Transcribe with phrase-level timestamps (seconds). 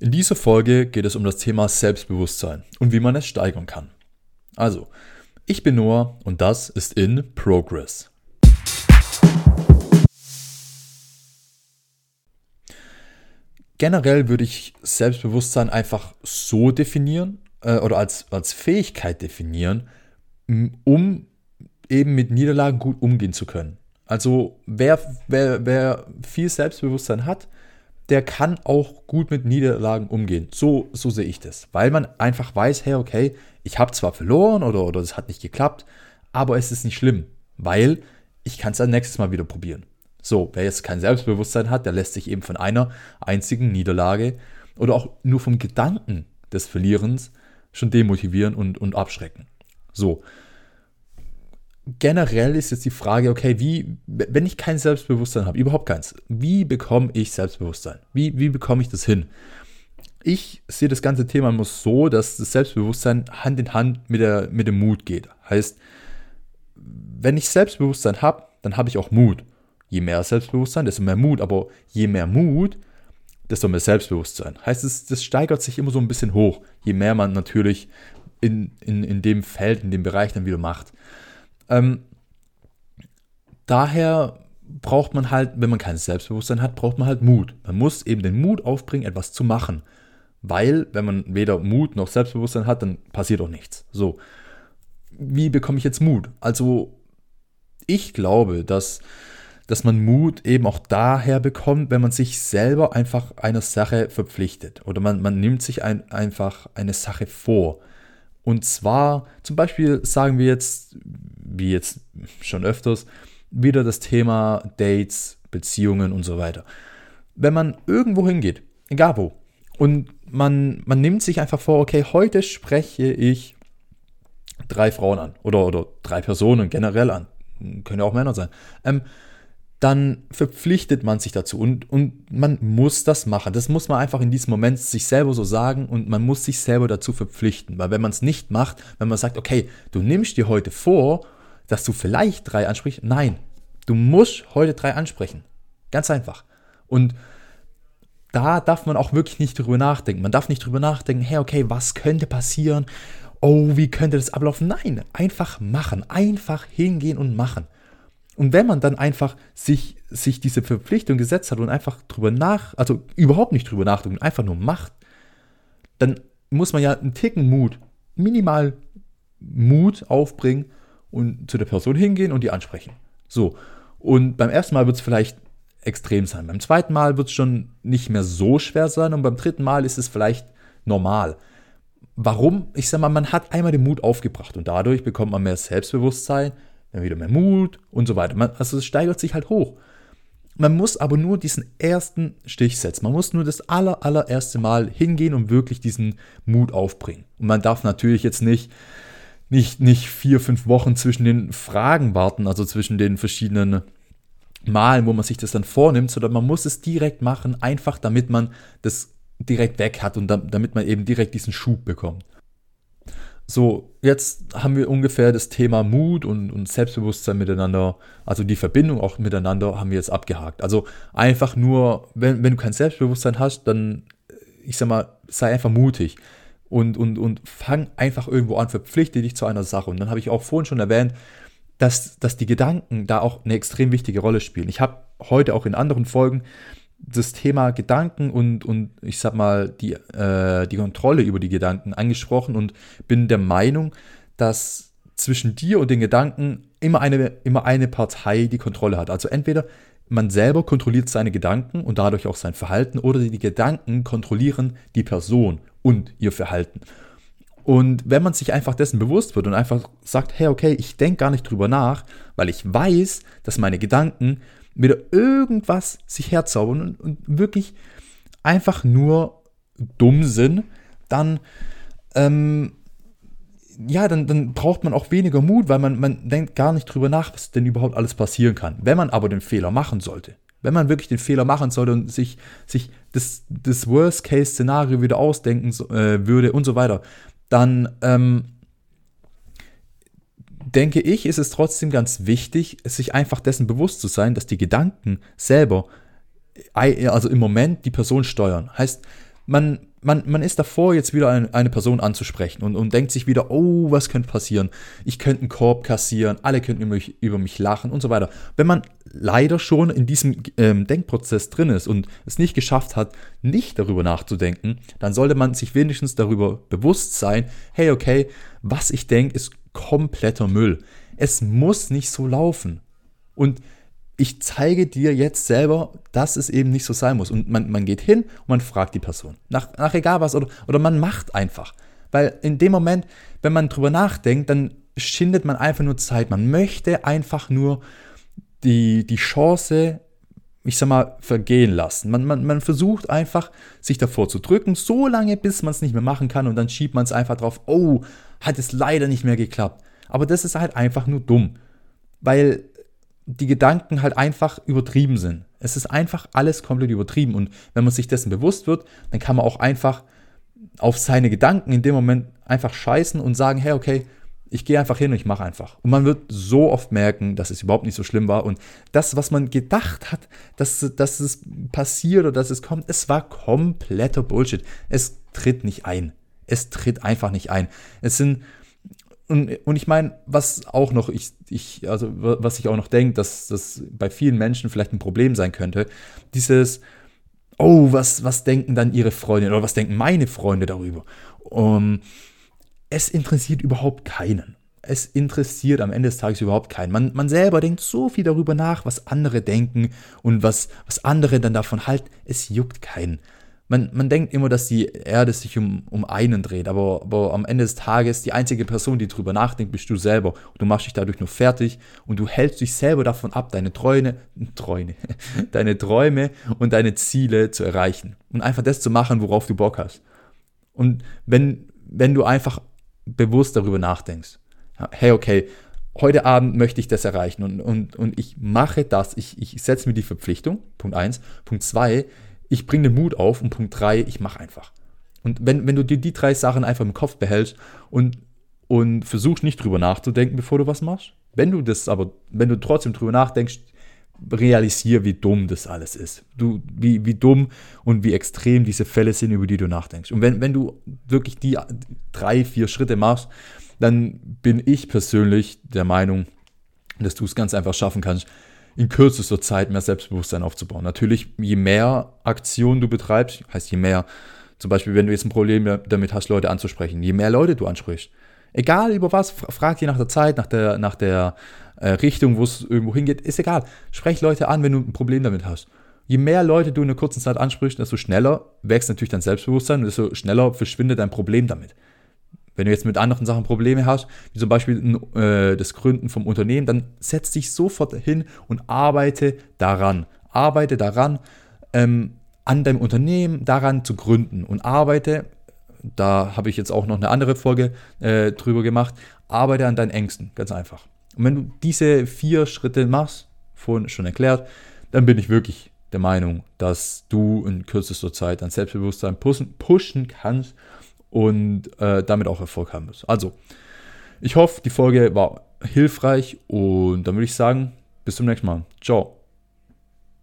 [0.00, 3.90] In dieser Folge geht es um das Thema Selbstbewusstsein und wie man es steigern kann.
[4.56, 4.88] Also,
[5.46, 8.10] ich bin Noah und das ist in Progress.
[13.78, 19.88] Generell würde ich Selbstbewusstsein einfach so definieren äh, oder als, als Fähigkeit definieren,
[20.82, 21.28] um
[21.88, 23.78] eben mit Niederlagen gut umgehen zu können.
[24.06, 24.98] Also wer,
[25.28, 27.46] wer, wer viel Selbstbewusstsein hat,
[28.08, 30.48] der kann auch gut mit Niederlagen umgehen.
[30.52, 31.68] So, so sehe ich das.
[31.72, 35.40] Weil man einfach weiß, hey, okay, ich habe zwar verloren oder, oder es hat nicht
[35.40, 35.86] geklappt,
[36.32, 37.26] aber es ist nicht schlimm,
[37.56, 38.02] weil
[38.42, 39.86] ich kann es dann nächstes Mal wieder probieren.
[40.22, 42.90] So, wer jetzt kein Selbstbewusstsein hat, der lässt sich eben von einer
[43.20, 44.38] einzigen Niederlage
[44.76, 47.30] oder auch nur vom Gedanken des Verlierens
[47.72, 49.46] schon demotivieren und, und abschrecken.
[49.92, 50.22] So,
[51.98, 56.64] generell ist jetzt die Frage, okay, wie, wenn ich kein Selbstbewusstsein habe, überhaupt keins, wie
[56.64, 57.98] bekomme ich Selbstbewusstsein?
[58.12, 59.26] Wie, wie bekomme ich das hin?
[60.22, 64.48] Ich sehe das ganze Thema immer so, dass das Selbstbewusstsein Hand in Hand mit, der,
[64.50, 65.28] mit dem Mut geht.
[65.48, 65.78] Heißt,
[66.76, 69.44] wenn ich Selbstbewusstsein habe, dann habe ich auch Mut.
[69.90, 71.42] Je mehr Selbstbewusstsein, desto mehr Mut.
[71.42, 72.78] Aber je mehr Mut,
[73.50, 74.58] desto mehr Selbstbewusstsein.
[74.64, 77.88] Heißt, es, das steigert sich immer so ein bisschen hoch, je mehr man natürlich
[78.40, 80.92] in, in, in dem Feld, in dem Bereich dann wieder macht.
[81.68, 82.04] Ähm,
[83.66, 87.54] daher braucht man halt, wenn man kein Selbstbewusstsein hat, braucht man halt Mut.
[87.64, 89.82] Man muss eben den Mut aufbringen, etwas zu machen.
[90.42, 93.86] Weil, wenn man weder Mut noch Selbstbewusstsein hat, dann passiert auch nichts.
[93.92, 94.18] So,
[95.10, 96.28] wie bekomme ich jetzt Mut?
[96.40, 97.00] Also,
[97.86, 99.00] ich glaube, dass,
[99.66, 104.86] dass man Mut eben auch daher bekommt, wenn man sich selber einfach einer Sache verpflichtet.
[104.86, 107.80] Oder man, man nimmt sich ein, einfach eine Sache vor.
[108.42, 110.96] Und zwar, zum Beispiel sagen wir jetzt,
[111.58, 112.00] wie jetzt
[112.40, 113.06] schon öfters,
[113.50, 116.64] wieder das Thema Dates, Beziehungen und so weiter.
[117.34, 119.32] Wenn man irgendwo hingeht, egal wo,
[119.78, 123.56] und man, man nimmt sich einfach vor, okay, heute spreche ich
[124.68, 127.26] drei Frauen an oder, oder drei Personen generell an,
[127.84, 128.48] können ja auch Männer sein.
[128.84, 129.02] Ähm,
[129.80, 133.52] dann verpflichtet man sich dazu und, und man muss das machen.
[133.52, 136.58] Das muss man einfach in diesem Moment sich selber so sagen und man muss sich
[136.60, 137.76] selber dazu verpflichten.
[137.76, 141.26] Weil wenn man es nicht macht, wenn man sagt, okay, du nimmst dir heute vor,
[141.66, 143.38] dass du vielleicht drei ansprichst, nein,
[143.86, 145.44] du musst heute drei ansprechen.
[145.90, 146.44] Ganz einfach.
[146.86, 147.14] Und
[148.32, 150.22] da darf man auch wirklich nicht drüber nachdenken.
[150.22, 152.86] Man darf nicht drüber nachdenken, hey, okay, was könnte passieren?
[153.40, 154.68] Oh, wie könnte das ablaufen?
[154.68, 156.08] Nein, einfach machen.
[156.10, 157.66] Einfach hingehen und machen.
[158.36, 162.74] Und wenn man dann einfach sich, sich diese Verpflichtung gesetzt hat und einfach drüber nach,
[162.76, 164.92] also überhaupt nicht drüber nachdenkt, einfach nur macht,
[165.98, 166.18] dann
[166.50, 167.78] muss man ja einen Ticken Mut,
[168.16, 168.76] minimal
[169.38, 170.66] Mut aufbringen
[171.14, 172.92] und zu der Person hingehen und die ansprechen.
[173.28, 173.56] So.
[173.98, 175.38] Und beim ersten Mal wird es vielleicht
[175.82, 176.46] extrem sein.
[176.46, 179.84] Beim zweiten Mal wird es schon nicht mehr so schwer sein und beim dritten Mal
[179.84, 180.46] ist es vielleicht
[180.84, 181.36] normal.
[182.16, 182.68] Warum?
[182.74, 186.52] Ich sag mal, man hat einmal den Mut aufgebracht und dadurch bekommt man mehr Selbstbewusstsein,
[186.92, 188.34] dann wieder mehr Mut und so weiter.
[188.34, 189.74] Man, also es steigert sich halt hoch.
[190.56, 193.04] Man muss aber nur diesen ersten Stich setzen.
[193.04, 197.24] Man muss nur das aller, allererste Mal hingehen und wirklich diesen Mut aufbringen.
[197.38, 198.70] Und man darf natürlich jetzt nicht,
[199.48, 203.82] nicht, nicht vier, fünf Wochen zwischen den Fragen warten, also zwischen den verschiedenen
[204.66, 208.30] Malen, wo man sich das dann vornimmt, sondern man muss es direkt machen, einfach damit
[208.30, 208.50] man
[208.82, 212.24] das direkt weg hat und damit man eben direkt diesen Schub bekommt.
[213.46, 219.00] So, jetzt haben wir ungefähr das Thema Mut und, und Selbstbewusstsein miteinander, also die Verbindung
[219.00, 220.62] auch miteinander haben wir jetzt abgehakt.
[220.62, 224.04] Also einfach nur, wenn, wenn du kein Selbstbewusstsein hast, dann,
[224.64, 226.16] ich sag mal, sei einfach mutig
[226.74, 229.90] und, und, und fang einfach irgendwo an, verpflichte dich zu einer Sache.
[229.90, 231.14] Und dann habe ich auch vorhin schon erwähnt,
[231.78, 234.68] dass, dass die Gedanken da auch eine extrem wichtige Rolle spielen.
[234.68, 236.42] Ich habe heute auch in anderen Folgen
[236.98, 241.94] das Thema Gedanken und, und ich sag mal, die, äh, die Kontrolle über die Gedanken
[241.94, 242.72] angesprochen und
[243.06, 243.94] bin der Meinung,
[244.36, 249.10] dass zwischen dir und den Gedanken immer eine, immer eine Partei die Kontrolle hat.
[249.10, 249.64] Also entweder
[250.08, 255.04] man selber kontrolliert seine Gedanken und dadurch auch sein Verhalten oder die Gedanken kontrollieren die
[255.04, 256.80] Person und ihr Verhalten.
[257.62, 261.18] Und wenn man sich einfach dessen bewusst wird und einfach sagt, hey, okay, ich denke
[261.18, 262.04] gar nicht drüber nach,
[262.36, 264.40] weil ich weiß, dass meine Gedanken
[264.74, 267.74] wieder irgendwas sich herzaubern und, und wirklich
[268.42, 269.42] einfach nur
[269.98, 270.64] dumm sind,
[271.08, 271.40] dann,
[272.14, 272.72] ähm,
[273.78, 277.08] ja, dann, dann braucht man auch weniger Mut, weil man, man denkt gar nicht drüber
[277.08, 278.78] nach, was denn überhaupt alles passieren kann.
[278.82, 282.10] Wenn man aber den Fehler machen sollte, wenn man wirklich den Fehler machen sollte und
[282.10, 287.02] sich, sich das, das Worst-Case-Szenario wieder ausdenken äh, würde und so weiter,
[287.50, 288.44] dann ähm,
[290.64, 294.58] denke ich, ist es trotzdem ganz wichtig, sich einfach dessen bewusst zu sein, dass die
[294.58, 295.86] Gedanken selber,
[296.72, 298.70] also im Moment die Person steuern.
[298.76, 299.04] Heißt,
[299.46, 303.26] man, man, man ist davor, jetzt wieder eine, eine Person anzusprechen und, und denkt sich
[303.26, 304.70] wieder, oh, was könnte passieren?
[305.04, 308.28] Ich könnte einen Korb kassieren, alle könnten über mich, über mich lachen und so weiter.
[308.56, 313.12] Wenn man leider schon in diesem ähm, Denkprozess drin ist und es nicht geschafft hat,
[313.42, 318.28] nicht darüber nachzudenken, dann sollte man sich wenigstens darüber bewusst sein, hey, okay,
[318.62, 320.78] was ich denke, ist kompletter Müll.
[321.16, 322.80] Es muss nicht so laufen.
[323.34, 323.60] Und
[324.16, 327.30] ich zeige dir jetzt selber, dass es eben nicht so sein muss.
[327.30, 329.36] Und man, man geht hin und man fragt die Person.
[329.48, 330.34] Nach, nach egal was.
[330.34, 331.74] Oder, oder man macht einfach.
[332.12, 333.06] Weil in dem Moment,
[333.42, 336.30] wenn man drüber nachdenkt, dann schindet man einfach nur Zeit.
[336.30, 337.80] Man möchte einfach nur
[338.62, 339.98] die, die Chance,
[340.62, 342.10] ich sag mal, vergehen lassen.
[342.12, 343.50] Man, man, man versucht einfach,
[343.80, 346.46] sich davor zu drücken, so lange, bis man es nicht mehr machen kann.
[346.46, 348.02] Und dann schiebt man es einfach drauf, oh,
[348.40, 349.82] hat es leider nicht mehr geklappt.
[350.08, 351.56] Aber das ist halt einfach nur dumm.
[352.20, 352.64] Weil
[353.26, 355.44] die Gedanken halt einfach übertrieben sind.
[355.58, 357.34] Es ist einfach alles komplett übertrieben.
[357.34, 360.04] Und wenn man sich dessen bewusst wird, dann kann man auch einfach
[360.78, 364.06] auf seine Gedanken in dem Moment einfach scheißen und sagen, hey, okay,
[364.50, 365.78] ich gehe einfach hin und ich mache einfach.
[365.82, 368.44] Und man wird so oft merken, dass es überhaupt nicht so schlimm war.
[368.44, 368.58] Und
[368.92, 371.40] das, was man gedacht hat, dass, dass es
[371.72, 374.62] passiert oder dass es kommt, es war kompletter Bullshit.
[374.88, 376.12] Es tritt nicht ein.
[376.46, 377.68] Es tritt einfach nicht ein.
[378.00, 378.42] Es sind
[379.28, 383.14] und, und ich meine, was auch noch, ich, ich, also was ich auch noch denke,
[383.14, 385.86] dass das bei vielen Menschen vielleicht ein Problem sein könnte,
[386.34, 386.80] dieses,
[387.58, 391.04] oh, was, was denken dann ihre Freunde oder was denken meine Freunde darüber?
[391.42, 392.00] Um,
[392.90, 394.56] es interessiert überhaupt keinen.
[394.82, 396.92] Es interessiert am Ende des Tages überhaupt keinen.
[396.92, 399.90] Man, man selber denkt so viel darüber nach, was andere denken
[400.22, 402.10] und was, was andere dann davon halten.
[402.26, 403.20] Es juckt keinen
[403.68, 407.46] man, man denkt immer, dass die Erde sich um, um einen dreht, aber, aber am
[407.46, 410.34] Ende des Tages die einzige Person, die drüber nachdenkt, bist du selber.
[410.58, 414.16] Du machst dich dadurch nur fertig und du hältst dich selber davon ab, deine Träume,
[414.54, 414.94] Träume,
[415.52, 418.16] deine Träume und deine Ziele zu erreichen.
[418.30, 420.02] Und einfach das zu machen, worauf du Bock hast.
[420.74, 422.60] Und wenn, wenn du einfach
[423.06, 424.38] bewusst darüber nachdenkst,
[424.90, 425.48] hey, okay,
[425.98, 429.88] heute Abend möchte ich das erreichen und, und, und ich mache das, ich, ich setze
[429.88, 431.20] mir die Verpflichtung, Punkt 1.
[431.44, 432.04] Punkt 2,
[432.54, 434.72] ich bringe den Mut auf und Punkt 3, ich mache einfach.
[435.22, 437.56] Und wenn, wenn du dir die drei Sachen einfach im Kopf behältst
[437.90, 438.18] und,
[438.68, 442.60] und versuchst nicht drüber nachzudenken, bevor du was machst, wenn du das aber, wenn du
[442.60, 443.60] trotzdem drüber nachdenkst,
[444.30, 446.24] realisier, wie dumm das alles ist.
[446.36, 447.48] Du, wie, wie dumm
[447.84, 450.12] und wie extrem diese Fälle sind, über die du nachdenkst.
[450.12, 451.58] Und wenn, wenn du wirklich die
[452.12, 453.28] drei, vier Schritte machst,
[453.80, 456.26] dann bin ich persönlich der Meinung,
[457.00, 458.26] dass du es ganz einfach schaffen kannst,
[458.76, 460.84] in kürzester Zeit mehr Selbstbewusstsein aufzubauen.
[460.84, 464.04] Natürlich, je mehr Aktionen du betreibst, heißt je mehr,
[464.58, 467.66] zum Beispiel, wenn du jetzt ein Problem damit hast, Leute anzusprechen, je mehr Leute du
[467.66, 468.10] ansprichst,
[468.52, 471.34] egal über was, frag die nach der Zeit, nach der, nach der
[471.76, 473.64] äh, Richtung, wo es irgendwo hingeht, ist egal.
[473.90, 475.68] Sprech Leute an, wenn du ein Problem damit hast.
[476.06, 479.80] Je mehr Leute du in einer kurzen Zeit ansprichst, desto schneller wächst natürlich dein Selbstbewusstsein
[479.80, 481.74] und desto schneller verschwindet dein Problem damit.
[482.56, 486.26] Wenn du jetzt mit anderen Sachen Probleme hast, wie zum Beispiel äh, das Gründen vom
[486.26, 490.06] Unternehmen, dann setz dich sofort hin und arbeite daran.
[490.30, 491.18] Arbeite daran,
[491.72, 492.14] ähm,
[492.44, 495.26] an deinem Unternehmen daran zu gründen und arbeite,
[495.96, 498.94] da habe ich jetzt auch noch eine andere Folge äh, drüber gemacht,
[499.28, 500.86] arbeite an deinen Ängsten, ganz einfach.
[501.16, 504.46] Und wenn du diese vier Schritte machst, vorhin schon erklärt,
[504.90, 510.08] dann bin ich wirklich der Meinung, dass du in kürzester Zeit dein Selbstbewusstsein pushen, pushen
[510.08, 510.54] kannst
[511.14, 513.08] und äh, damit auch Erfolg haben wirst.
[513.08, 513.32] Also,
[514.20, 517.72] ich hoffe, die Folge war hilfreich und dann würde ich sagen,
[518.04, 518.62] bis zum nächsten Mal.
[518.82, 519.23] Ciao.